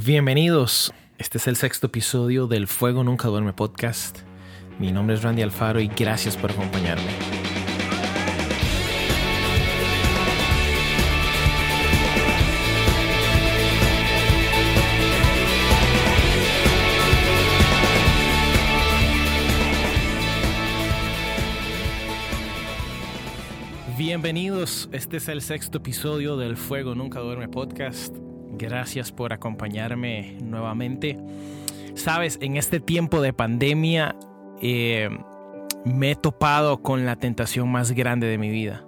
[0.00, 0.90] Bienvenidos.
[1.18, 4.20] Este es el sexto episodio del Fuego Nunca Duerme podcast.
[4.78, 7.10] Mi nombre es Randy Alfaro y gracias por acompañarme.
[23.98, 24.88] Bienvenidos.
[24.90, 28.16] Este es el sexto episodio del Fuego Nunca Duerme podcast.
[28.62, 31.18] Gracias por acompañarme nuevamente.
[31.94, 34.14] Sabes, en este tiempo de pandemia
[34.60, 35.10] eh,
[35.84, 38.84] me he topado con la tentación más grande de mi vida.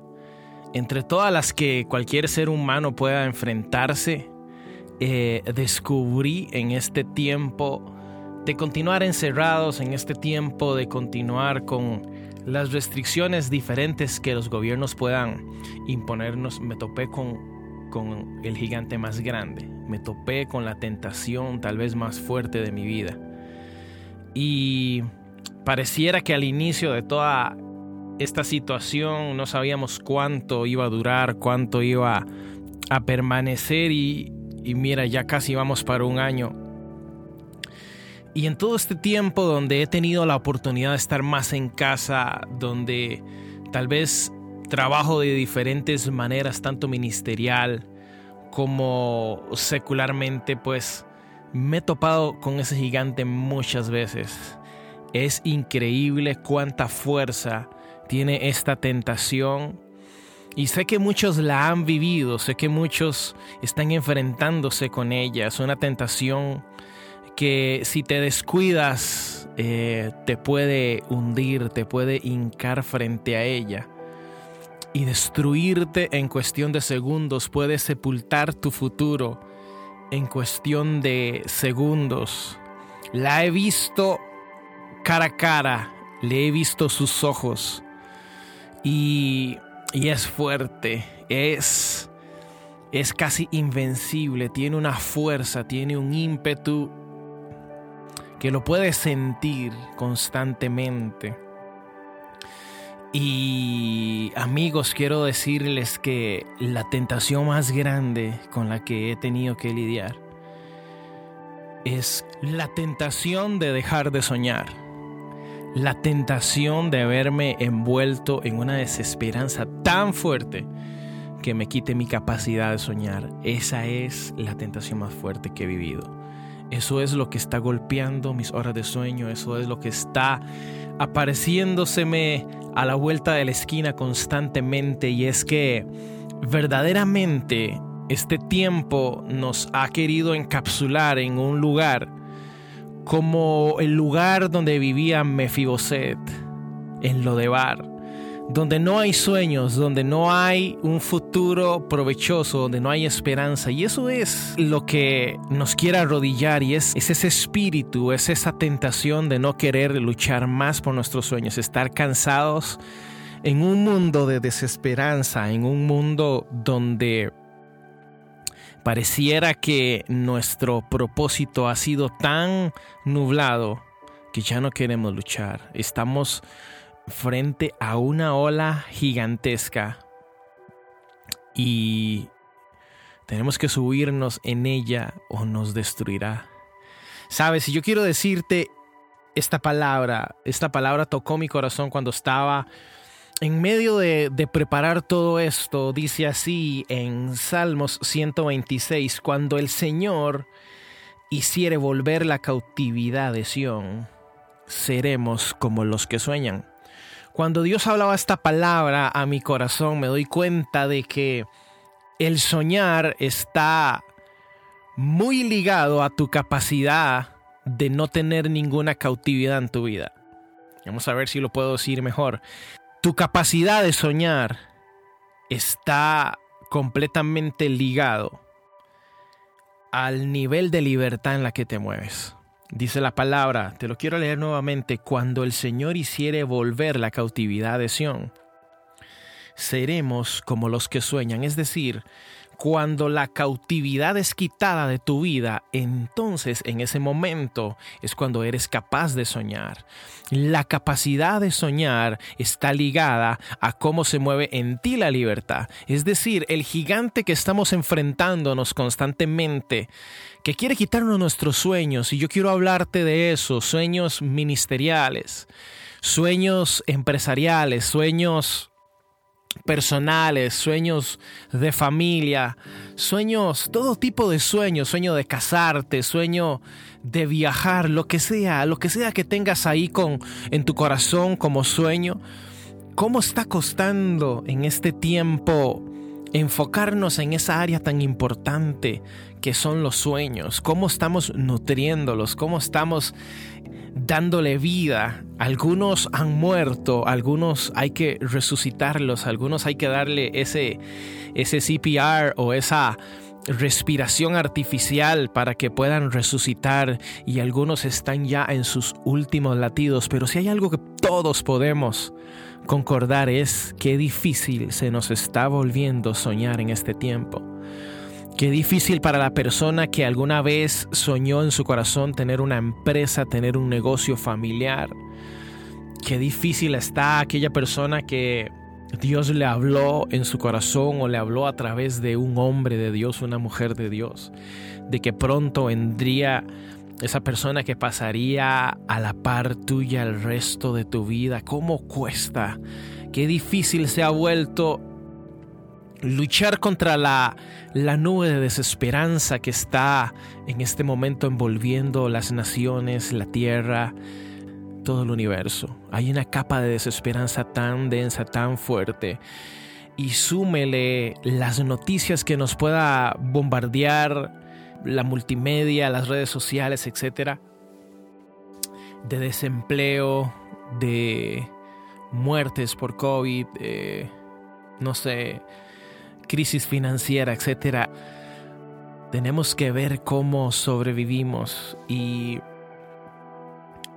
[0.74, 4.30] Entre todas las que cualquier ser humano pueda enfrentarse,
[5.00, 7.84] eh, descubrí en este tiempo
[8.46, 12.02] de continuar encerrados, en este tiempo de continuar con
[12.46, 15.44] las restricciones diferentes que los gobiernos puedan
[15.88, 17.53] imponernos, me topé con
[17.94, 22.72] con el gigante más grande, me topé con la tentación tal vez más fuerte de
[22.72, 23.16] mi vida.
[24.34, 25.04] Y
[25.64, 27.56] pareciera que al inicio de toda
[28.18, 32.26] esta situación no sabíamos cuánto iba a durar, cuánto iba
[32.90, 34.32] a permanecer y,
[34.74, 36.52] mira, ya casi vamos para un año.
[38.34, 42.40] Y en todo este tiempo donde he tenido la oportunidad de estar más en casa,
[42.58, 43.22] donde
[43.70, 44.32] tal vez
[44.74, 47.86] trabajo de diferentes maneras, tanto ministerial
[48.50, 51.06] como secularmente, pues
[51.52, 54.58] me he topado con ese gigante muchas veces.
[55.12, 57.70] Es increíble cuánta fuerza
[58.08, 59.78] tiene esta tentación.
[60.56, 65.46] Y sé que muchos la han vivido, sé que muchos están enfrentándose con ella.
[65.46, 66.64] Es una tentación
[67.36, 73.88] que si te descuidas eh, te puede hundir, te puede hincar frente a ella
[74.94, 79.40] y destruirte en cuestión de segundos, puede sepultar tu futuro
[80.10, 82.56] en cuestión de segundos.
[83.12, 84.18] La he visto
[85.02, 87.82] cara a cara, le he visto sus ojos
[88.84, 89.58] y,
[89.92, 92.08] y es fuerte, es,
[92.92, 96.90] es casi invencible, tiene una fuerza, tiene un ímpetu
[98.38, 101.43] que lo puedes sentir constantemente.
[103.16, 109.72] Y amigos, quiero decirles que la tentación más grande con la que he tenido que
[109.72, 110.16] lidiar
[111.84, 114.66] es la tentación de dejar de soñar.
[115.76, 120.66] La tentación de verme envuelto en una desesperanza tan fuerte
[121.40, 123.30] que me quite mi capacidad de soñar.
[123.44, 126.23] Esa es la tentación más fuerte que he vivido.
[126.74, 130.40] Eso es lo que está golpeando mis horas de sueño, eso es lo que está
[130.98, 135.86] apareciéndoseme a la vuelta de la esquina constantemente y es que
[136.48, 142.08] verdaderamente este tiempo nos ha querido encapsular en un lugar
[143.04, 146.18] como el lugar donde vivía Mefiboset
[147.02, 147.93] en Lodebar
[148.48, 153.70] donde no hay sueños, donde no hay un futuro provechoso, donde no hay esperanza.
[153.70, 159.28] Y eso es lo que nos quiere arrodillar y es, ese espíritu, es esa tentación
[159.28, 162.78] de no querer luchar más por nuestros sueños, estar cansados
[163.42, 167.32] en un mundo de desesperanza, en un mundo donde
[168.82, 172.72] pareciera que nuestro propósito ha sido tan
[173.04, 173.82] nublado
[174.32, 175.70] que ya no queremos luchar.
[175.74, 176.42] Estamos
[177.06, 179.98] frente a una ola gigantesca
[181.54, 182.28] y
[183.26, 186.48] tenemos que subirnos en ella o nos destruirá.
[187.28, 188.68] Sabes, si yo quiero decirte
[189.34, 192.66] esta palabra, esta palabra tocó mi corazón cuando estaba
[193.40, 200.46] en medio de, de, preparar todo esto, dice así en Salmos 126, cuando el Señor
[201.30, 204.06] hiciere volver la cautividad de Sión,
[204.66, 206.73] seremos como los que sueñan.
[207.34, 211.44] Cuando Dios hablaba esta palabra a mi corazón, me doy cuenta de que
[212.20, 214.04] el soñar está
[214.96, 217.34] muy ligado a tu capacidad
[217.64, 220.12] de no tener ninguna cautividad en tu vida.
[220.86, 222.40] Vamos a ver si lo puedo decir mejor.
[223.02, 224.56] Tu capacidad de soñar
[225.50, 226.38] está
[226.70, 228.40] completamente ligado
[229.90, 232.36] al nivel de libertad en la que te mueves.
[232.70, 237.78] Dice la palabra, te lo quiero leer nuevamente, cuando el Señor hiciere volver la cautividad
[237.78, 238.32] de Sión.
[239.54, 241.44] seremos como los que sueñan.
[241.44, 242.02] Es decir,
[242.56, 248.68] cuando la cautividad es quitada de tu vida, entonces en ese momento es cuando eres
[248.68, 249.86] capaz de soñar.
[250.30, 255.68] La capacidad de soñar está ligada a cómo se mueve en ti la libertad.
[255.86, 259.88] Es decir, el gigante que estamos enfrentándonos constantemente,
[260.42, 265.46] que quiere quitarnos nuestros sueños, y yo quiero hablarte de eso, sueños ministeriales,
[266.00, 268.70] sueños empresariales, sueños
[269.64, 271.18] personales, sueños
[271.52, 272.56] de familia,
[272.96, 276.60] sueños, todo tipo de sueños, sueño de casarte, sueño
[277.02, 280.18] de viajar, lo que sea, lo que sea que tengas ahí con
[280.50, 282.20] en tu corazón como sueño.
[282.94, 285.84] ¿Cómo está costando en este tiempo
[286.32, 289.02] enfocarnos en esa área tan importante
[289.40, 290.60] que son los sueños?
[290.60, 292.36] ¿Cómo estamos nutriéndolos?
[292.36, 293.14] ¿Cómo estamos
[293.94, 295.24] dándole vida.
[295.38, 300.78] Algunos han muerto, algunos hay que resucitarlos, algunos hay que darle ese,
[301.34, 302.98] ese CPR o esa
[303.46, 310.26] respiración artificial para que puedan resucitar y algunos están ya en sus últimos latidos, pero
[310.26, 312.14] si hay algo que todos podemos
[312.66, 317.53] concordar es que difícil se nos está volviendo soñar en este tiempo.
[318.36, 323.24] Qué difícil para la persona que alguna vez soñó en su corazón tener una empresa,
[323.24, 324.90] tener un negocio familiar.
[326.04, 328.50] Qué difícil está aquella persona que
[329.00, 332.90] Dios le habló en su corazón o le habló a través de un hombre de
[332.90, 334.32] Dios, una mujer de Dios,
[334.90, 336.42] de que pronto vendría
[337.02, 341.40] esa persona que pasaría a la par tuya el resto de tu vida.
[341.40, 342.58] ¿Cómo cuesta?
[343.12, 344.93] Qué difícil se ha vuelto
[346.04, 347.36] luchar contra la,
[347.72, 350.14] la nube de desesperanza que está
[350.46, 353.94] en este momento envolviendo las naciones, la tierra,
[354.84, 355.76] todo el universo.
[355.90, 359.18] Hay una capa de desesperanza tan densa, tan fuerte.
[359.96, 364.42] Y súmele las noticias que nos pueda bombardear
[364.84, 367.40] la multimedia, las redes sociales, etcétera,
[369.08, 370.32] de desempleo,
[370.78, 371.48] de
[372.12, 373.46] muertes por COVID,
[374.80, 375.40] no sé,
[376.26, 377.90] crisis financiera, etcétera,
[379.10, 382.40] tenemos que ver cómo sobrevivimos y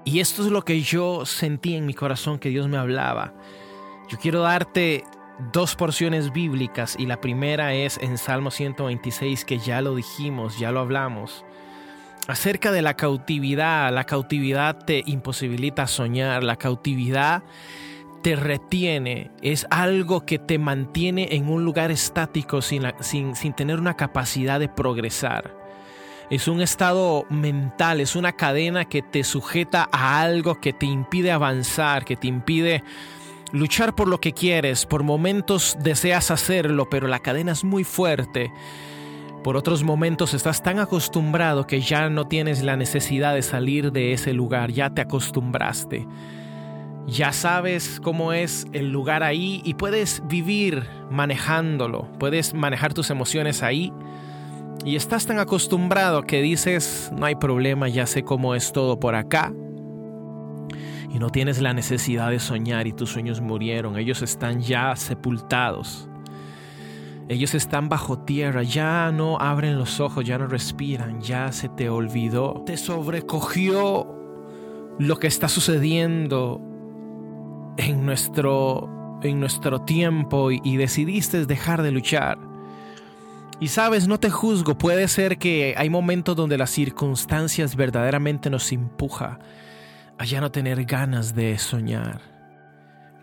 [0.07, 3.33] y esto es lo que yo sentí en mi corazón que Dios me hablaba.
[4.07, 5.03] Yo quiero darte
[5.51, 10.71] dos porciones bíblicas y la primera es en Salmo 126 que ya lo dijimos, ya
[10.71, 11.43] lo hablamos.
[12.29, 17.43] Acerca de la cautividad, la cautividad te imposibilita soñar, la cautividad
[18.35, 23.95] retiene, es algo que te mantiene en un lugar estático sin, sin, sin tener una
[23.95, 25.55] capacidad de progresar.
[26.29, 31.31] Es un estado mental, es una cadena que te sujeta a algo que te impide
[31.31, 32.83] avanzar, que te impide
[33.53, 34.85] luchar por lo que quieres.
[34.85, 38.51] Por momentos deseas hacerlo, pero la cadena es muy fuerte.
[39.43, 44.11] Por otros momentos estás tan acostumbrado que ya no tienes la necesidad de salir de
[44.11, 46.05] ese lugar, ya te acostumbraste
[47.07, 53.63] ya sabes cómo es el lugar ahí y puedes vivir manejándolo, puedes manejar tus emociones
[53.63, 53.93] ahí
[54.85, 59.15] y estás tan acostumbrado que dices, no hay problema, ya sé cómo es todo por
[59.15, 59.53] acá.
[61.09, 66.09] Y no tienes la necesidad de soñar y tus sueños murieron, ellos están ya sepultados.
[67.29, 71.89] Ellos están bajo tierra, ya no abren los ojos, ya no respiran, ya se te
[71.89, 72.63] olvidó.
[72.65, 74.07] Te sobrecogió
[74.97, 76.66] lo que está sucediendo
[77.77, 82.37] en nuestro, en nuestro tiempo y, y decidiste dejar de luchar.
[83.59, 88.71] Y sabes, no te juzgo, puede ser que hay momentos donde las circunstancias verdaderamente nos
[88.71, 89.39] empuja
[90.17, 92.21] a ya no tener ganas de soñar.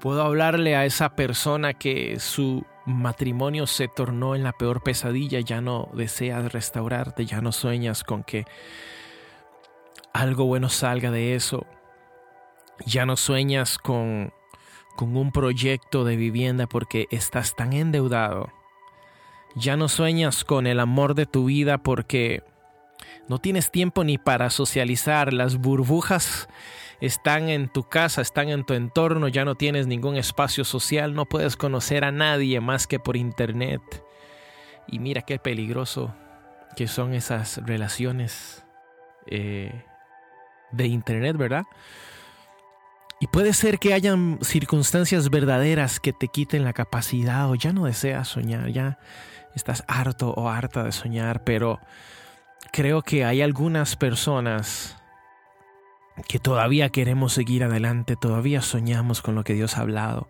[0.00, 5.60] Puedo hablarle a esa persona que su matrimonio se tornó en la peor pesadilla, ya
[5.60, 8.44] no deseas restaurarte, ya no sueñas con que
[10.12, 11.66] algo bueno salga de eso,
[12.84, 14.32] ya no sueñas con
[14.96, 18.52] con un proyecto de vivienda porque estás tan endeudado.
[19.56, 22.42] Ya no sueñas con el amor de tu vida porque
[23.28, 25.32] no tienes tiempo ni para socializar.
[25.32, 26.48] Las burbujas
[27.00, 31.26] están en tu casa, están en tu entorno, ya no tienes ningún espacio social, no
[31.26, 33.82] puedes conocer a nadie más que por internet.
[34.86, 36.14] Y mira qué peligroso
[36.76, 38.64] que son esas relaciones
[39.26, 39.84] eh,
[40.72, 41.64] de internet, ¿verdad?
[43.24, 47.86] Y puede ser que hayan circunstancias verdaderas que te quiten la capacidad o ya no
[47.86, 48.98] deseas soñar, ya
[49.54, 51.80] estás harto o harta de soñar, pero
[52.70, 54.98] creo que hay algunas personas
[56.28, 60.28] que todavía queremos seguir adelante, todavía soñamos con lo que Dios ha hablado,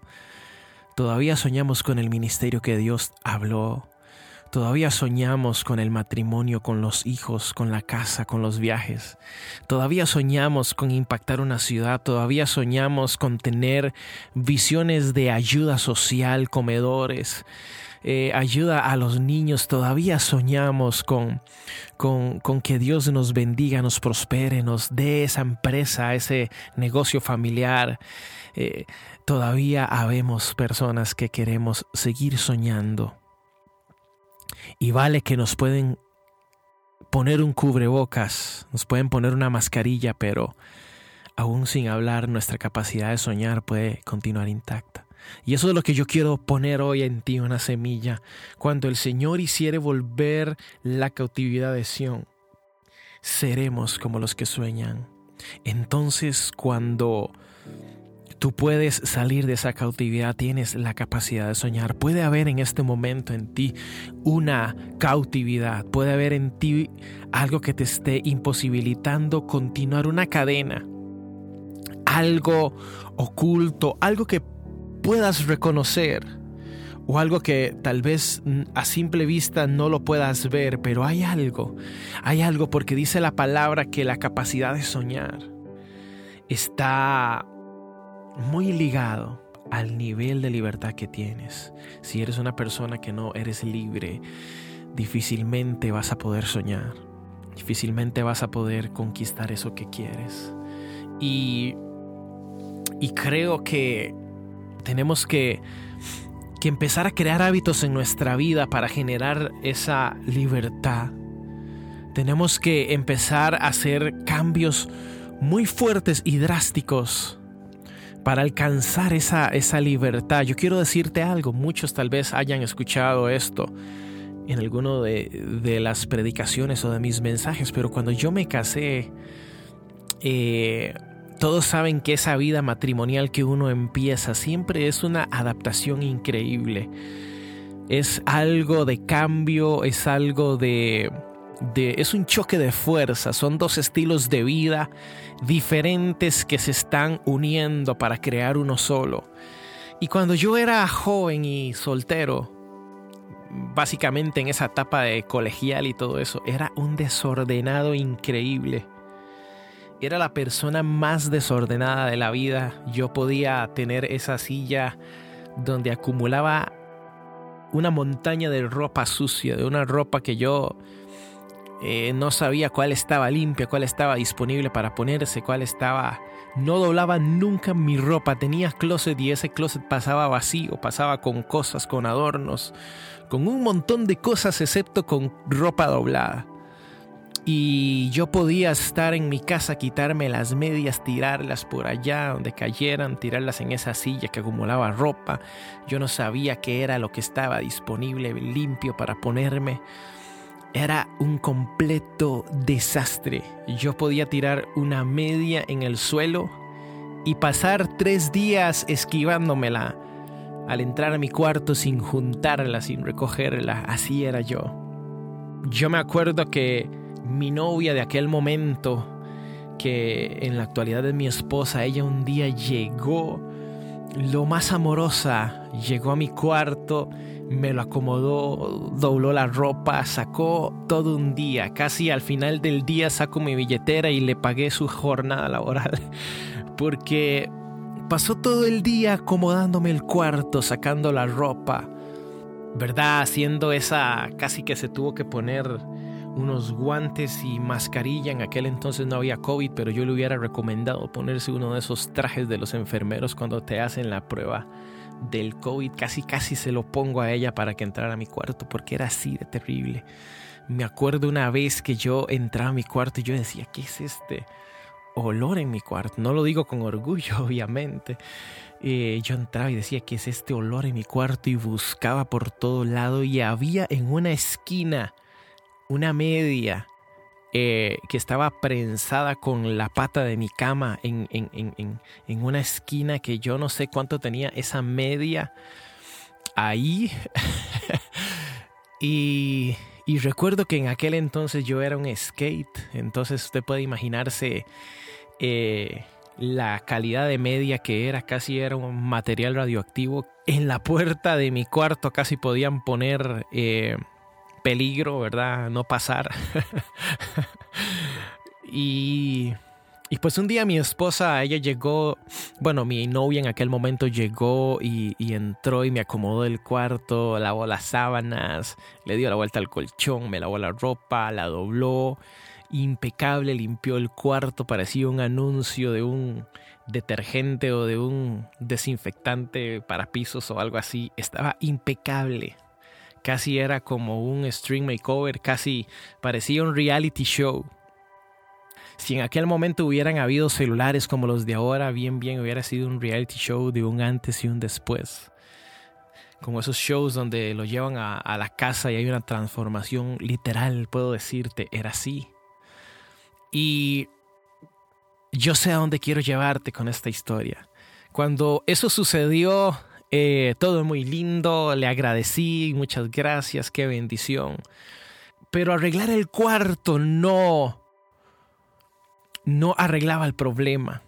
[0.95, 3.89] Todavía soñamos con el ministerio que Dios habló.
[4.55, 9.19] Todavía soñamos con el matrimonio, con los hijos, con la casa, con los viajes.
[9.67, 12.01] Todavía soñamos con impactar una ciudad.
[12.01, 13.93] Todavía soñamos con tener
[14.33, 17.45] visiones de ayuda social, comedores,
[18.05, 19.67] eh, ayuda a los niños.
[19.67, 21.43] Todavía soñamos con,
[21.97, 27.99] con, con, que Dios nos bendiga, nos prospere, nos dé esa empresa, ese negocio familiar.
[28.55, 28.85] Eh,
[29.27, 33.24] todavía habemos personas que queremos seguir soñando.
[34.79, 35.99] Y vale que nos pueden
[37.11, 40.57] poner un cubrebocas, nos pueden poner una mascarilla, pero
[41.37, 45.07] aún sin hablar, nuestra capacidad de soñar puede continuar intacta.
[45.45, 48.21] Y eso es lo que yo quiero poner hoy en ti, una semilla.
[48.59, 52.27] Cuando el Señor hiciere volver la cautividad de Sión,
[53.21, 55.09] seremos como los que sueñan.
[55.65, 57.33] Entonces, cuando
[58.45, 61.95] tú puedes salir de esa cautividad, tienes la capacidad de soñar.
[61.95, 63.73] Puede haber en este momento en ti
[64.23, 66.91] una cautividad, puede haber en ti
[67.33, 70.87] algo que te esté imposibilitando continuar una cadena,
[72.05, 72.77] algo
[73.17, 74.43] oculto, algo que
[75.03, 76.27] puedas reconocer
[77.07, 78.43] o algo que tal vez
[78.75, 81.77] a simple vista no lo puedas ver, pero hay algo,
[82.23, 85.39] hay algo porque dice la palabra que la capacidad de soñar
[86.51, 87.47] está
[88.37, 91.73] muy ligado al nivel de libertad que tienes.
[92.03, 94.21] Si eres una persona que no eres libre,
[94.95, 96.95] difícilmente vas a poder soñar,
[97.57, 100.53] difícilmente vas a poder conquistar eso que quieres.
[101.21, 101.75] Y,
[103.01, 104.15] y creo que
[104.83, 105.61] tenemos que,
[106.61, 111.11] que empezar a crear hábitos en nuestra vida para generar esa libertad.
[112.15, 114.89] Tenemos que empezar a hacer cambios
[115.41, 117.41] muy fuertes y drásticos
[118.25, 120.43] para alcanzar esa, esa libertad.
[120.43, 123.67] Yo quiero decirte algo, muchos tal vez hayan escuchado esto
[124.49, 129.13] en alguno de, de las predicaciones o de mis mensajes, pero cuando yo me casé,
[130.21, 130.95] eh,
[131.39, 136.89] todos saben que esa vida matrimonial que uno empieza siempre es una adaptación increíble.
[137.89, 141.11] Es algo de cambio, es algo de,
[141.77, 144.91] es un choque de fuerza, son dos estilos de vida
[145.43, 149.25] diferentes que se están uniendo para crear uno solo.
[150.01, 152.53] Y cuando yo era joven y soltero,
[153.75, 158.87] básicamente en esa etapa de colegial y todo eso, era un desordenado increíble
[160.07, 162.73] era la persona más desordenada de la vida.
[162.93, 164.99] Yo podía tener esa silla
[165.57, 166.73] donde acumulaba
[167.73, 170.77] una montaña de ropa sucia, de una ropa que yo
[171.85, 176.21] eh, no sabía cuál estaba limpia, cuál estaba disponible para ponerse, cuál estaba...
[176.57, 181.87] No doblaba nunca mi ropa, tenía closet y ese closet pasaba vacío, pasaba con cosas,
[181.87, 182.73] con adornos,
[183.29, 186.47] con un montón de cosas excepto con ropa doblada
[187.47, 193.21] y yo podía estar en mi casa, quitarme las medias, tirarlas por allá donde cayeran,
[193.21, 195.41] tirarlas en esa silla que acumulaba ropa.
[195.87, 199.83] Yo no sabía qué era lo que estaba disponible, limpio para ponerme.
[200.75, 203.43] Era un completo desastre.
[203.79, 206.51] Yo podía tirar una media en el suelo
[207.25, 209.97] y pasar tres días esquivándomela
[210.67, 213.85] al entrar a mi cuarto sin juntarla, sin recogerla.
[213.87, 214.75] Así era yo.
[215.71, 216.89] Yo me acuerdo que
[217.25, 219.07] mi novia de aquel momento,
[219.79, 223.41] que en la actualidad es mi esposa, ella un día llegó,
[224.17, 227.11] lo más amorosa, llegó a mi cuarto,
[227.51, 231.75] me lo acomodó, dobló la ropa, sacó todo un día.
[231.75, 236.01] Casi al final del día saco mi billetera y le pagué su jornada laboral.
[236.77, 237.51] Porque
[238.09, 241.89] pasó todo el día acomodándome el cuarto, sacando la ropa.
[242.77, 243.23] ¿Verdad?
[243.23, 244.29] Haciendo esa...
[244.37, 245.69] casi que se tuvo que poner
[246.35, 248.33] unos guantes y mascarilla.
[248.33, 252.13] En aquel entonces no había COVID, pero yo le hubiera recomendado ponerse uno de esos
[252.13, 254.67] trajes de los enfermeros cuando te hacen la prueba
[255.31, 255.93] del COVID.
[255.97, 259.07] Casi, casi se lo pongo a ella para que entrara a mi cuarto porque era
[259.07, 260.05] así de terrible.
[260.69, 264.01] Me acuerdo una vez que yo entraba a mi cuarto y yo decía, ¿qué es
[264.01, 264.47] este
[265.15, 266.15] olor en mi cuarto?
[266.19, 268.17] No lo digo con orgullo, obviamente.
[268.81, 271.51] Eh, yo entraba y decía, ¿qué es este olor en mi cuarto?
[271.51, 275.15] Y buscaba por todo lado y había en una esquina
[275.89, 276.87] una media
[277.57, 283.39] eh, que estaba prensada con la pata de mi cama en, en, una esquina que
[283.39, 285.55] yo no sé cuánto tenía esa media
[286.57, 287.13] ahí.
[289.01, 294.67] y, y, recuerdo que en aquel entonces yo era un skate, entonces usted puede imaginarse
[295.39, 296.05] eh,
[296.37, 300.27] la calidad de media que era, casi era un material radioactivo.
[300.49, 303.97] En la puerta de mi cuarto casi podían poner eh,
[304.65, 305.69] peligro, ¿verdad?
[305.69, 306.35] No pasar.
[308.65, 309.53] y,
[310.09, 312.17] y pues un día mi esposa, ella llegó,
[312.61, 317.39] bueno, mi novia en aquel momento llegó y, y entró y me acomodó el cuarto,
[317.39, 322.19] lavó las sábanas, le dio la vuelta al colchón, me lavó la ropa, la dobló
[322.71, 326.47] impecable, limpió el cuarto, parecía un anuncio de un
[326.87, 331.13] detergente o de un desinfectante para pisos o algo así.
[331.17, 332.57] Estaba impecable.
[333.25, 335.87] Casi era como un stream makeover, casi
[336.21, 337.65] parecía un reality show.
[338.99, 342.87] Si en aquel momento hubieran habido celulares como los de ahora, bien, bien, hubiera sido
[342.87, 345.31] un reality show de un antes y un después.
[346.43, 350.87] Como esos shows donde lo llevan a, a la casa y hay una transformación literal,
[350.89, 352.29] puedo decirte, era así.
[353.51, 354.09] Y
[355.33, 357.71] yo sé a dónde quiero llevarte con esta historia.
[358.13, 359.79] Cuando eso sucedió,
[360.11, 364.57] eh, todo muy lindo, le agradecí, muchas gracias, qué bendición.
[365.51, 367.81] Pero arreglar el cuarto no,
[369.45, 371.03] no arreglaba el problema.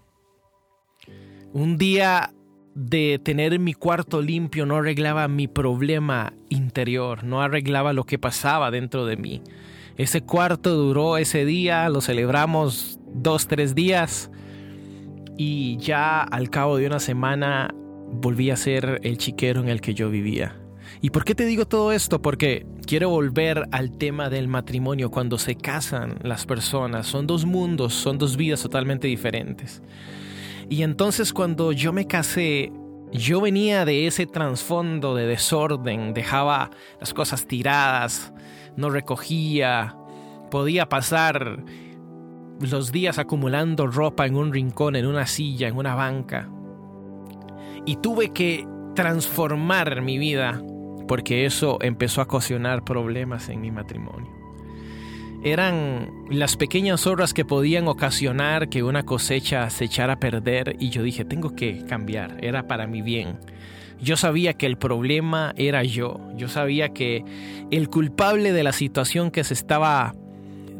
[1.53, 2.33] Un día
[2.75, 8.71] de tener mi cuarto limpio no arreglaba mi problema interior, no arreglaba lo que pasaba
[8.71, 9.43] dentro de mí.
[9.97, 14.31] Ese cuarto duró ese día, lo celebramos dos, tres días
[15.39, 17.75] y ya al cabo de una semana
[18.13, 20.57] volví a ser el chiquero en el que yo vivía.
[21.01, 22.23] ¿Y por qué te digo todo esto?
[22.23, 25.11] Porque quiero volver al tema del matrimonio.
[25.11, 29.83] Cuando se casan las personas, son dos mundos, son dos vidas totalmente diferentes.
[30.69, 32.73] Y entonces cuando yo me casé,
[33.13, 38.33] yo venía de ese trasfondo de desorden, dejaba las cosas tiradas,
[38.77, 39.97] no recogía,
[40.51, 41.65] podía pasar
[42.61, 46.49] los días acumulando ropa en un rincón, en una silla, en una banca.
[47.87, 50.61] Y tuve que transformar mi vida
[51.07, 54.35] porque eso empezó a ocasionar problemas en mi matrimonio.
[55.45, 60.91] Eran las pequeñas horas que podían ocasionar que una cosecha se echara a perder y
[60.91, 63.39] yo dije, tengo que cambiar, era para mi bien.
[64.01, 66.21] Yo sabía que el problema era yo.
[66.37, 67.25] Yo sabía que
[67.71, 70.15] el culpable de la situación que se estaba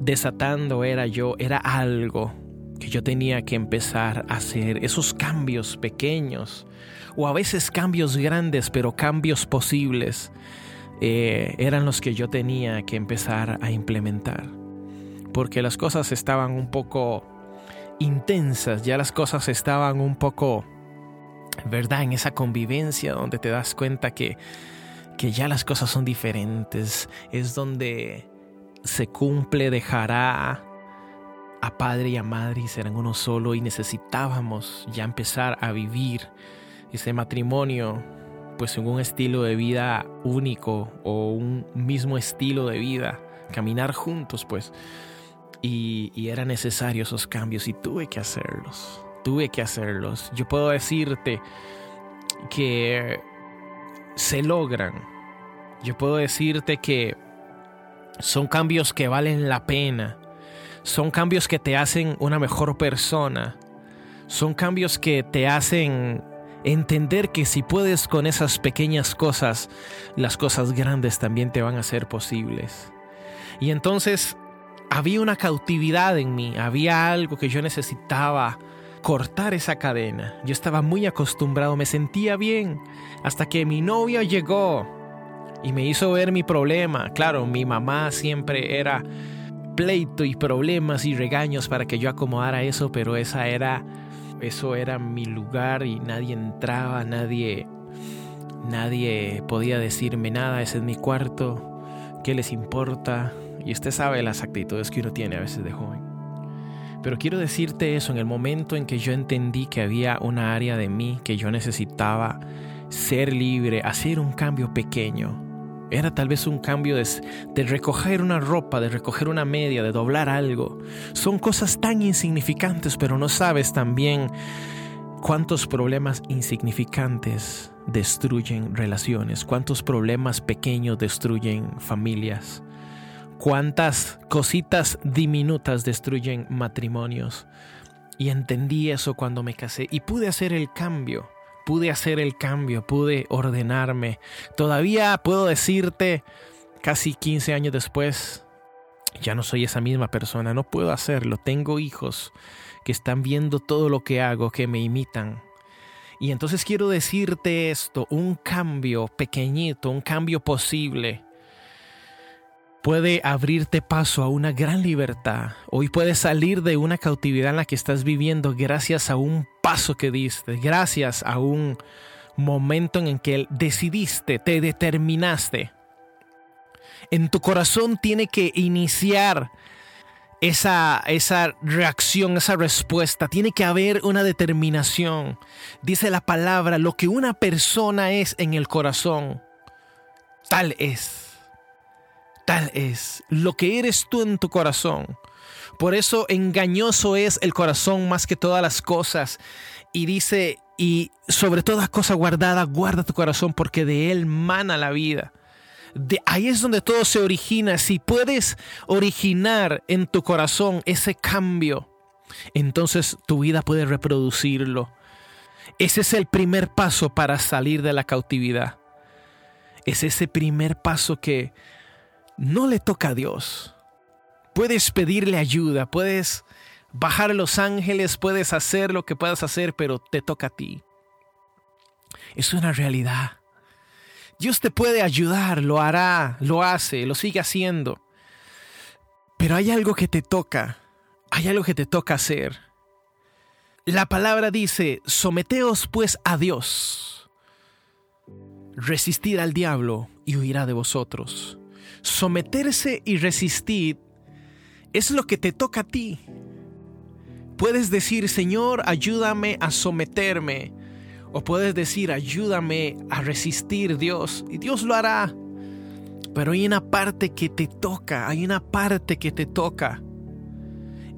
[0.01, 1.35] desatando era yo.
[1.39, 2.33] Era algo
[2.79, 4.85] que yo tenía que empezar a hacer.
[4.85, 6.67] Esos cambios pequeños
[7.17, 10.31] o a veces cambios grandes, pero cambios posibles,
[11.01, 14.47] eh, eran los que yo tenía que empezar a implementar.
[15.33, 17.25] Porque las cosas estaban un poco
[17.99, 20.65] intensas, ya las cosas estaban un poco
[21.65, 22.03] ¿verdad?
[22.03, 24.37] En esa convivencia donde te das cuenta que,
[25.17, 28.29] que ya las cosas son diferentes, es donde
[28.85, 30.63] se cumple, dejará
[31.67, 36.29] a padre y a madre y serán uno solo y necesitábamos ya empezar a vivir
[36.93, 38.03] ese matrimonio
[38.59, 43.21] pues en un estilo de vida único o un mismo estilo de vida,
[43.53, 44.73] caminar juntos pues
[45.61, 50.31] y, y eran necesarios esos cambios y tuve que hacerlos tuve que hacerlos.
[50.37, 51.43] Yo puedo decirte
[52.49, 53.19] que
[54.15, 55.03] se logran.
[55.83, 57.17] Yo puedo decirte que
[58.21, 60.17] son cambios que valen la pena.
[60.87, 63.57] Son cambios que te hacen una mejor persona.
[64.29, 66.23] Son cambios que te hacen
[66.63, 69.69] entender que si puedes con esas pequeñas cosas,
[70.15, 72.93] las cosas grandes también te van a ser posibles.
[73.59, 74.37] Y entonces
[74.89, 78.57] había una cautividad en mí, había algo que yo necesitaba
[79.03, 80.41] cortar esa cadena.
[80.45, 82.81] Yo estaba muy acostumbrado, me sentía bien,
[83.25, 84.87] hasta que mi novia llegó
[85.65, 87.11] y me hizo ver mi problema.
[87.13, 89.03] Claro, mi mamá siempre era
[89.77, 93.85] pleito y problemas y regaños para que yo acomodara eso, pero esa era
[94.41, 97.67] eso era mi lugar y nadie entraba, nadie
[98.69, 101.81] nadie podía decirme nada, ese es mi cuarto,
[102.25, 103.33] ¿qué les importa?
[103.65, 106.01] Y usted sabe las actitudes que uno tiene a veces de joven.
[107.03, 110.77] Pero quiero decirte eso en el momento en que yo entendí que había una área
[110.77, 112.41] de mí que yo necesitaba
[112.89, 115.46] ser libre, hacer un cambio pequeño.
[115.91, 120.29] Era tal vez un cambio de, recoger una ropa, de recoger una media, de doblar
[120.29, 120.79] algo.
[121.13, 124.31] Son cosas tan insignificantes, pero no sabes también
[125.23, 132.63] cuántos problemas insignificantes destruyen relaciones, cuántos problemas pequeños destruyen familias
[133.39, 137.47] cuántas cositas diminutas destruyen matrimonios.
[138.19, 141.29] Y entendí eso cuando me casé y pude hacer el cambio,
[141.67, 144.21] pude hacer el cambio, pude ordenarme.
[144.57, 146.23] Todavía puedo decirte,
[146.81, 148.45] casi 15 años después,
[149.21, 151.39] Ya no soy esa misma persona, no puedo hacerlo.
[151.39, 152.33] Tengo hijos
[152.85, 155.43] que están viendo todo lo que hago, que me imitan.
[156.21, 161.25] Y entonces quiero decirte esto, un cambio pequeñito, un cambio posible,
[162.87, 165.55] puede abrirte paso a una gran libertad.
[165.69, 169.97] Hoy puedes salir de una cautividad en la que estás viviendo gracias a un paso
[169.97, 171.79] que diste, gracias a un
[172.37, 175.73] momento en el que decidiste, te determinaste.
[177.11, 179.51] En tu corazón tiene que iniciar
[180.41, 183.27] esa, esa reacción, esa respuesta.
[183.27, 185.41] Tiene que haber una determinación.
[185.83, 189.43] Dice la palabra, lo que una persona es en el corazón,
[190.49, 191.26] tal es.
[192.47, 195.19] Tal es lo que eres tú en tu corazón.
[195.79, 199.39] Por eso engañoso es el corazón más que todas las cosas.
[199.93, 204.91] Y dice, y sobre toda cosa guardada, guarda tu corazón porque de él mana la
[204.91, 205.33] vida.
[205.95, 207.79] De ahí es donde todo se origina.
[207.79, 208.57] Si puedes
[208.87, 211.89] originar en tu corazón ese cambio,
[212.55, 214.91] entonces tu vida puede reproducirlo.
[215.79, 218.79] Ese es el primer paso para salir de la cautividad.
[219.85, 221.53] Es ese primer paso que
[222.37, 223.75] no le toca a Dios.
[224.55, 226.45] Puedes pedirle ayuda, puedes
[226.93, 230.83] bajar a los ángeles, puedes hacer lo que puedas hacer, pero te toca a ti.
[232.35, 233.39] Es una realidad.
[234.39, 238.01] Dios te puede ayudar, lo hará, lo hace, lo sigue haciendo.
[239.39, 240.79] Pero hay algo que te toca,
[241.31, 242.61] hay algo que te toca hacer.
[243.85, 247.31] La palabra dice, someteos pues a Dios,
[248.75, 251.59] resistid al diablo y huirá de vosotros.
[252.07, 253.99] Someterse y resistir
[254.93, 256.21] es lo que te toca a ti.
[257.57, 260.73] Puedes decir, Señor, ayúdame a someterme
[261.33, 264.45] o puedes decir, ayúdame a resistir Dios.
[264.49, 265.35] Y Dios lo hará.
[266.33, 268.29] Pero hay una parte que te toca.
[268.29, 270.01] Hay una parte que te toca.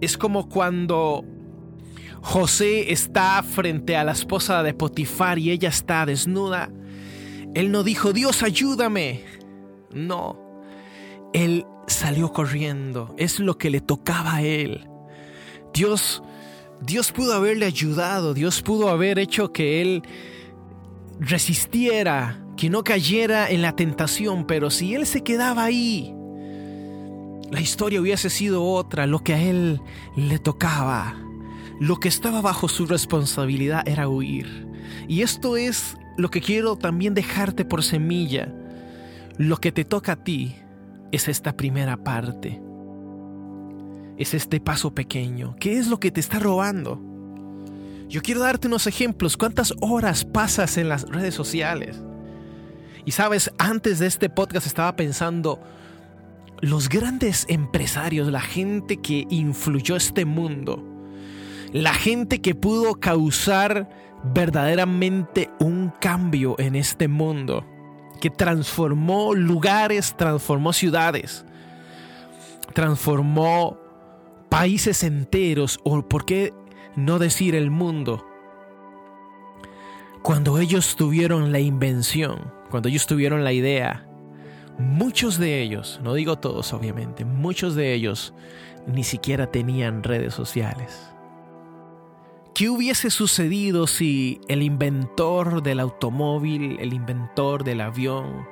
[0.01, 1.22] Es como cuando
[2.22, 6.70] José está frente a la esposa de Potifar y ella está desnuda.
[7.55, 9.22] Él no dijo, Dios, ayúdame.
[9.92, 10.47] No.
[11.32, 13.14] Él salió corriendo.
[13.18, 14.88] Es lo que le tocaba a él.
[15.72, 16.22] Dios
[16.80, 20.02] Dios pudo haberle ayudado, Dios pudo haber hecho que él
[21.18, 26.14] resistiera, que no cayera en la tentación, pero si él se quedaba ahí,
[27.50, 29.80] la historia hubiese sido otra, lo que a él
[30.16, 31.16] le tocaba,
[31.80, 34.68] lo que estaba bajo su responsabilidad era huir.
[35.08, 38.54] Y esto es lo que quiero también dejarte por semilla.
[39.36, 40.56] Lo que te toca a ti
[41.12, 42.60] es esta primera parte
[44.18, 45.56] es este paso pequeño?
[45.58, 47.00] ¿Qué es lo que te está robando?
[48.08, 49.36] Yo quiero darte unos ejemplos.
[49.36, 52.02] ¿Cuántas horas pasas en las redes sociales?
[53.04, 55.60] Y sabes, antes de este podcast estaba pensando,
[56.60, 60.84] los grandes empresarios, la gente que influyó este mundo,
[61.72, 63.88] la gente que pudo causar
[64.34, 67.64] verdaderamente un cambio en este mundo,
[68.20, 71.44] que transformó lugares, transformó ciudades,
[72.74, 73.78] transformó
[74.48, 76.52] países enteros, o por qué
[76.96, 78.26] no decir el mundo,
[80.22, 84.07] cuando ellos tuvieron la invención, cuando ellos tuvieron la idea,
[84.78, 88.35] muchos de ellos, no digo todos obviamente, muchos de ellos
[88.87, 91.11] ni siquiera tenían redes sociales.
[92.58, 98.48] ¿Qué hubiese sucedido si el inventor del automóvil, el inventor del avión,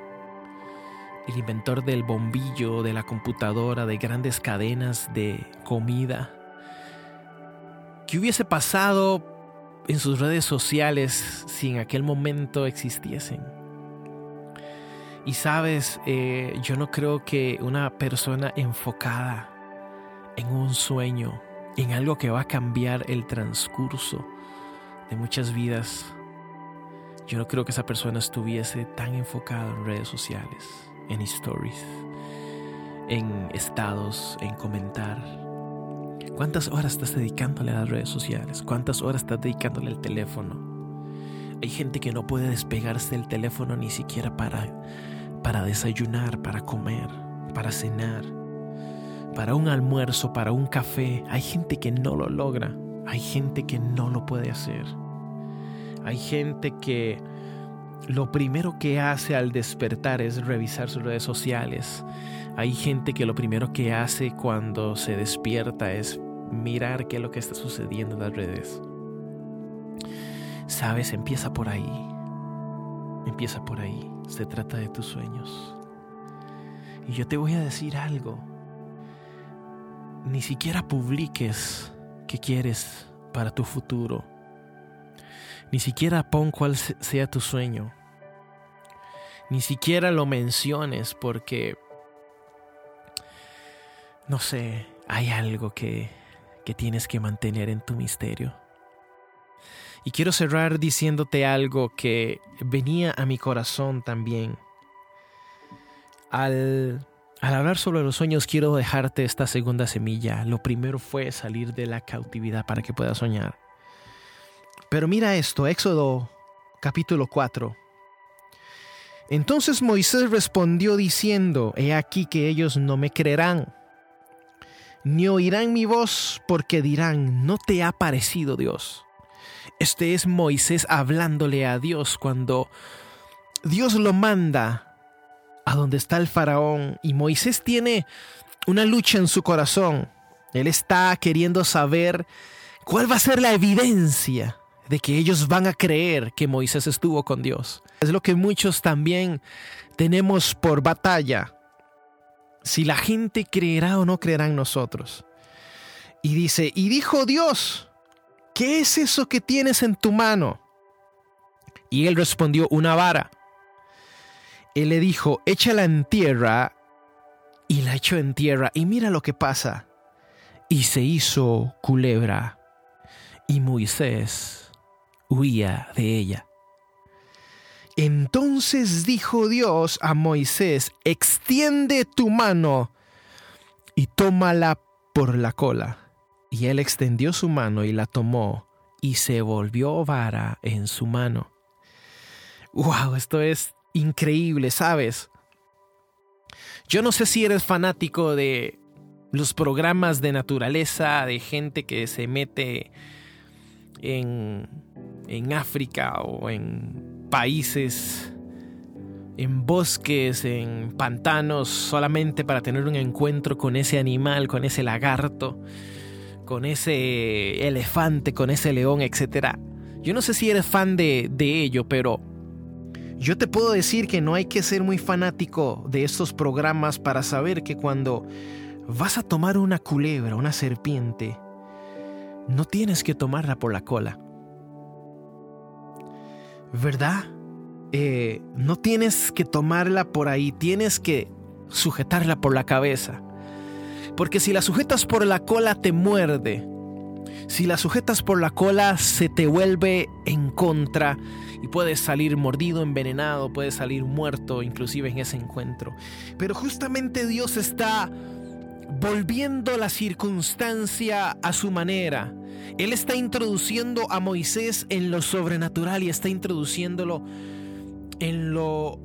[1.27, 6.33] el inventor del bombillo, de la computadora, de grandes cadenas de comida.
[8.07, 9.21] ¿Qué hubiese pasado
[9.89, 13.45] en sus redes sociales si en aquel momento existiesen?
[15.25, 19.49] Y sabes, eh, yo no creo que una persona enfocada
[20.37, 21.41] en un sueño,
[21.77, 24.25] en algo que va a cambiar el transcurso
[25.09, 26.05] de muchas vidas,
[27.27, 31.85] yo no creo que esa persona estuviese tan enfocada en redes sociales en stories,
[33.09, 35.17] en estados, en comentar.
[36.35, 38.61] ¿Cuántas horas estás dedicándole a las redes sociales?
[38.61, 40.55] ¿Cuántas horas estás dedicándole al teléfono?
[41.61, 44.67] Hay gente que no puede despegarse del teléfono ni siquiera para,
[45.43, 47.07] para desayunar, para comer,
[47.55, 48.23] para cenar,
[49.37, 51.23] para un almuerzo, para un café.
[51.29, 52.75] Hay gente que no lo logra.
[53.05, 54.83] Hay gente que no lo puede hacer.
[56.03, 57.19] Hay gente que
[58.07, 62.03] lo primero que hace al despertar es revisar sus redes sociales.
[62.55, 66.19] Hay gente que lo primero que hace cuando se despierta es
[66.51, 68.81] mirar qué es lo que está sucediendo en las redes.
[70.65, 72.07] Sabes, empieza por ahí.
[73.27, 74.11] Empieza por ahí.
[74.29, 75.77] Se trata de tus sueños.
[77.07, 78.56] Y yo te voy a decir algo.
[80.27, 81.91] Ni siquiera publiques
[82.27, 84.23] qué quieres para tu futuro.
[85.71, 87.93] Ni siquiera pon cuál sea tu sueño.
[89.49, 91.77] Ni siquiera lo menciones porque,
[94.27, 96.09] no sé, hay algo que,
[96.65, 98.53] que tienes que mantener en tu misterio.
[100.03, 104.57] Y quiero cerrar diciéndote algo que venía a mi corazón también.
[106.29, 107.05] Al,
[107.41, 110.43] al, hablar sobre los sueños, quiero dejarte esta segunda semilla.
[110.45, 113.57] Lo primero fue salir de la cautividad para que puedas soñar.
[114.89, 116.29] Pero mira esto, Éxodo
[116.81, 117.75] capítulo 4.
[119.29, 123.73] Entonces Moisés respondió diciendo, He aquí que ellos no me creerán,
[125.03, 129.03] ni oirán mi voz, porque dirán, no te ha parecido Dios.
[129.79, 132.69] Este es Moisés hablándole a Dios cuando
[133.63, 134.86] Dios lo manda
[135.67, 138.05] a donde está el faraón y Moisés tiene
[138.67, 140.07] una lucha en su corazón.
[140.53, 142.25] Él está queriendo saber
[142.85, 147.25] cuál va a ser la evidencia de que ellos van a creer que Moisés estuvo
[147.25, 147.83] con Dios.
[147.99, 149.41] Es lo que muchos también
[149.97, 151.53] tenemos por batalla.
[152.63, 155.25] Si la gente creerá o no creerá en nosotros.
[156.23, 157.89] Y dice, y dijo Dios,
[158.55, 160.61] ¿qué es eso que tienes en tu mano?
[161.89, 163.31] Y él respondió, una vara.
[164.77, 166.75] Él le dijo, échala en tierra.
[167.67, 168.69] Y la echó en tierra.
[168.75, 169.87] Y mira lo que pasa.
[170.69, 172.59] Y se hizo culebra.
[173.47, 174.69] Y Moisés
[175.29, 176.45] huía de ella.
[177.95, 182.91] Entonces dijo Dios a Moisés, extiende tu mano
[183.95, 184.79] y tómala
[185.11, 185.97] por la cola.
[186.51, 188.67] Y él extendió su mano y la tomó
[189.01, 191.49] y se volvió vara en su mano.
[192.73, 193.15] ¡Wow!
[193.15, 195.29] Esto es increíble, ¿sabes?
[196.87, 198.79] Yo no sé si eres fanático de
[199.31, 202.91] los programas de naturaleza, de gente que se mete
[204.01, 204.69] en,
[205.27, 208.33] en África o en países,
[209.35, 215.59] en bosques, en pantanos, solamente para tener un encuentro con ese animal, con ese lagarto,
[216.45, 219.57] con ese elefante, con ese león, etc.
[220.01, 222.21] Yo no sé si eres fan de, de ello, pero
[223.17, 227.23] yo te puedo decir que no hay que ser muy fanático de estos programas para
[227.23, 228.25] saber que cuando
[228.87, 231.37] vas a tomar una culebra, una serpiente,
[232.47, 234.19] no tienes que tomarla por la cola.
[236.73, 237.25] ¿Verdad?
[237.91, 241.29] Eh, no tienes que tomarla por ahí, tienes que
[241.69, 243.21] sujetarla por la cabeza.
[244.15, 246.67] Porque si la sujetas por la cola te muerde.
[247.47, 251.17] Si la sujetas por la cola se te vuelve en contra
[251.63, 255.95] y puedes salir mordido, envenenado, puedes salir muerto inclusive en ese encuentro.
[256.37, 258.11] Pero justamente Dios está
[258.99, 262.33] volviendo la circunstancia a su manera.
[262.77, 267.23] Él está introduciendo a Moisés en lo sobrenatural y está introduciéndolo
[268.19, 268.99] en lo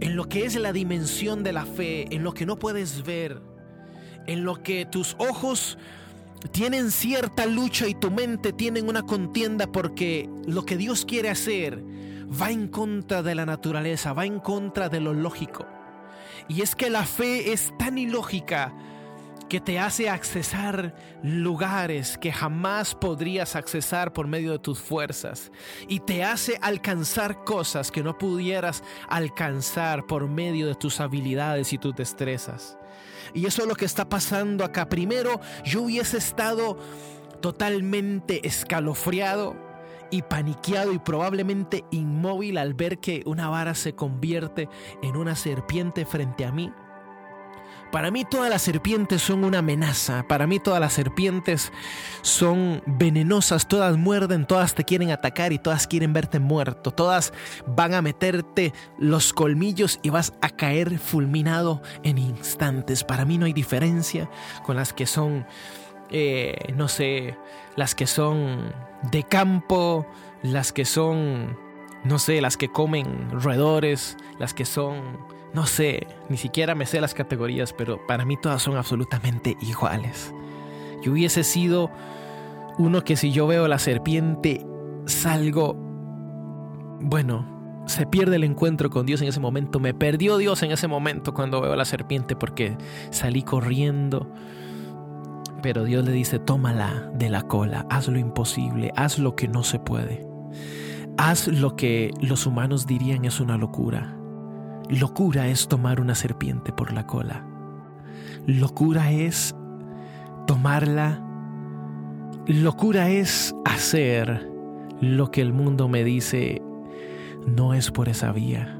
[0.00, 3.42] en lo que es la dimensión de la fe, en lo que no puedes ver,
[4.28, 5.76] en lo que tus ojos
[6.52, 11.82] tienen cierta lucha y tu mente tiene una contienda porque lo que Dios quiere hacer
[12.30, 15.66] va en contra de la naturaleza, va en contra de lo lógico.
[16.48, 18.72] Y es que la fe es tan ilógica
[19.48, 25.50] que te hace accesar lugares que jamás podrías accesar por medio de tus fuerzas
[25.88, 31.78] y te hace alcanzar cosas que no pudieras alcanzar por medio de tus habilidades y
[31.78, 32.78] tus destrezas.
[33.34, 34.88] Y eso es lo que está pasando acá.
[34.88, 36.78] Primero, yo hubiese estado
[37.40, 39.56] totalmente escalofriado
[40.10, 44.68] y paniqueado y probablemente inmóvil al ver que una vara se convierte
[45.02, 46.72] en una serpiente frente a mí.
[47.90, 51.72] Para mí todas las serpientes son una amenaza, para mí todas las serpientes
[52.20, 57.32] son venenosas, todas muerden, todas te quieren atacar y todas quieren verte muerto, todas
[57.66, 63.04] van a meterte los colmillos y vas a caer fulminado en instantes.
[63.04, 64.28] Para mí no hay diferencia
[64.66, 65.46] con las que son,
[66.10, 67.38] eh, no sé,
[67.74, 68.70] las que son
[69.10, 70.06] de campo,
[70.42, 71.56] las que son,
[72.04, 77.00] no sé, las que comen roedores, las que son no sé, ni siquiera me sé
[77.00, 80.34] las categorías, pero para mí todas son absolutamente iguales.
[81.02, 81.90] Yo hubiese sido
[82.78, 84.64] uno que si yo veo la serpiente,
[85.06, 85.74] salgo,
[87.00, 89.80] bueno, se pierde el encuentro con Dios en ese momento.
[89.80, 92.76] Me perdió Dios en ese momento cuando veo la serpiente porque
[93.10, 94.30] salí corriendo.
[95.62, 99.64] Pero Dios le dice, tómala de la cola, haz lo imposible, haz lo que no
[99.64, 100.26] se puede.
[101.16, 104.17] Haz lo que los humanos dirían es una locura.
[104.88, 107.44] Locura es tomar una serpiente por la cola.
[108.46, 109.54] Locura es
[110.46, 111.22] tomarla.
[112.46, 114.48] Locura es hacer
[115.00, 116.62] lo que el mundo me dice
[117.46, 118.74] no es por esa vía.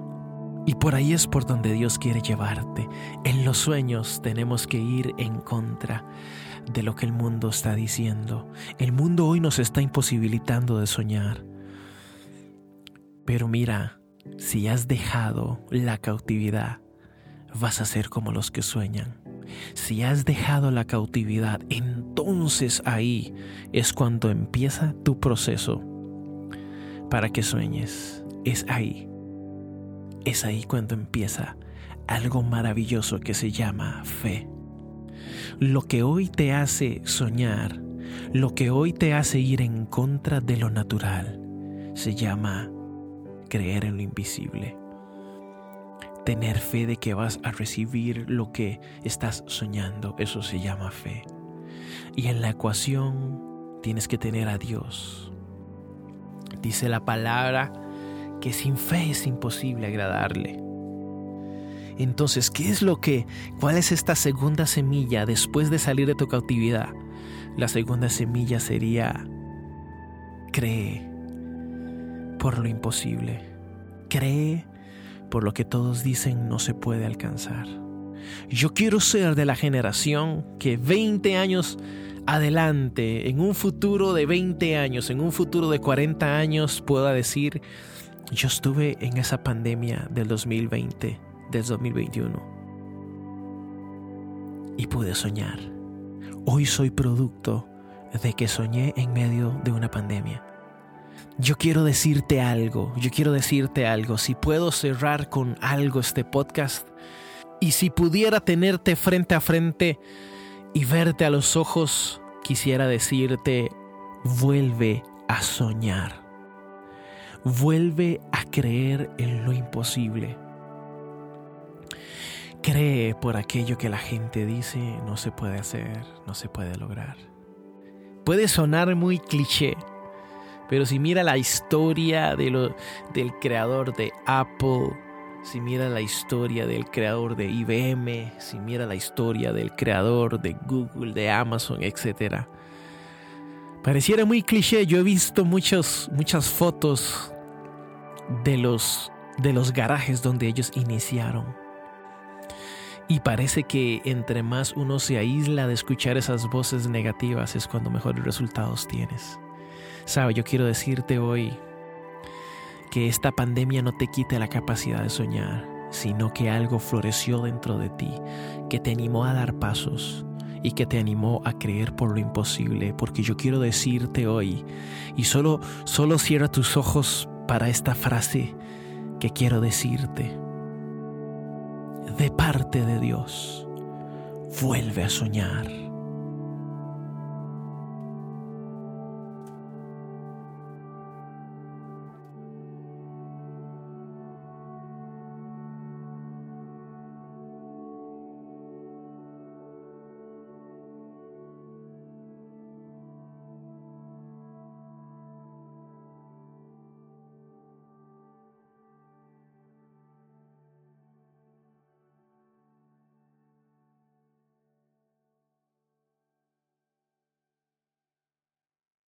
[0.66, 2.88] Y por ahí es por donde Dios quiere llevarte.
[3.24, 6.04] En los sueños tenemos que ir en contra
[6.72, 8.50] de lo que el mundo está diciendo.
[8.78, 11.44] El mundo hoy nos está imposibilitando de soñar.
[13.24, 13.97] Pero mira,
[14.36, 16.78] si has dejado la cautividad,
[17.58, 19.16] vas a ser como los que sueñan.
[19.74, 23.34] Si has dejado la cautividad, entonces ahí
[23.72, 25.82] es cuando empieza tu proceso
[27.10, 28.24] para que sueñes.
[28.44, 29.08] Es ahí.
[30.24, 31.56] Es ahí cuando empieza
[32.06, 34.48] algo maravilloso que se llama fe.
[35.58, 37.80] Lo que hoy te hace soñar,
[38.32, 41.40] lo que hoy te hace ir en contra de lo natural,
[41.94, 42.70] se llama
[43.48, 44.76] creer en lo invisible.
[46.24, 51.24] Tener fe de que vas a recibir lo que estás soñando, eso se llama fe.
[52.14, 55.32] Y en la ecuación tienes que tener a Dios.
[56.60, 57.72] Dice la palabra
[58.40, 60.62] que sin fe es imposible agradarle.
[61.98, 63.26] Entonces, ¿qué es lo que,
[63.58, 66.90] cuál es esta segunda semilla después de salir de tu cautividad?
[67.56, 69.26] La segunda semilla sería,
[70.52, 71.07] cree
[72.38, 73.40] por lo imposible.
[74.08, 74.64] Cree
[75.30, 77.66] por lo que todos dicen no se puede alcanzar.
[78.48, 81.78] Yo quiero ser de la generación que 20 años
[82.26, 87.62] adelante, en un futuro de 20 años, en un futuro de 40 años, pueda decir,
[88.30, 91.18] yo estuve en esa pandemia del 2020,
[91.50, 92.42] del 2021,
[94.76, 95.58] y pude soñar.
[96.44, 97.66] Hoy soy producto
[98.22, 100.47] de que soñé en medio de una pandemia.
[101.40, 106.88] Yo quiero decirte algo, yo quiero decirte algo, si puedo cerrar con algo este podcast,
[107.60, 109.98] y si pudiera tenerte frente a frente
[110.74, 113.68] y verte a los ojos, quisiera decirte,
[114.24, 116.24] vuelve a soñar.
[117.44, 120.36] Vuelve a creer en lo imposible.
[122.62, 127.16] Cree por aquello que la gente dice no se puede hacer, no se puede lograr.
[128.24, 129.76] Puede sonar muy cliché,
[130.68, 132.76] pero si mira la historia de lo,
[133.14, 134.90] del creador de Apple,
[135.42, 140.56] si mira la historia del creador de IBM, si mira la historia del creador de
[140.66, 142.44] Google, de Amazon, etc.
[143.82, 147.32] Pareciera muy cliché, yo he visto muchos, muchas fotos
[148.44, 151.56] de los, de los garajes donde ellos iniciaron.
[153.10, 157.90] Y parece que entre más uno se aísla de escuchar esas voces negativas es cuando
[157.90, 159.38] mejores resultados tienes.
[160.08, 161.52] Sabe, yo quiero decirte hoy,
[162.90, 167.76] que esta pandemia no te quite la capacidad de soñar, sino que algo floreció dentro
[167.76, 168.10] de ti,
[168.70, 170.24] que te animó a dar pasos
[170.62, 174.64] y que te animó a creer por lo imposible, porque yo quiero decirte hoy,
[175.14, 178.54] y solo, solo cierra tus ojos para esta frase
[179.20, 180.38] que quiero decirte.
[182.16, 183.68] De parte de Dios,
[184.62, 185.87] vuelve a soñar.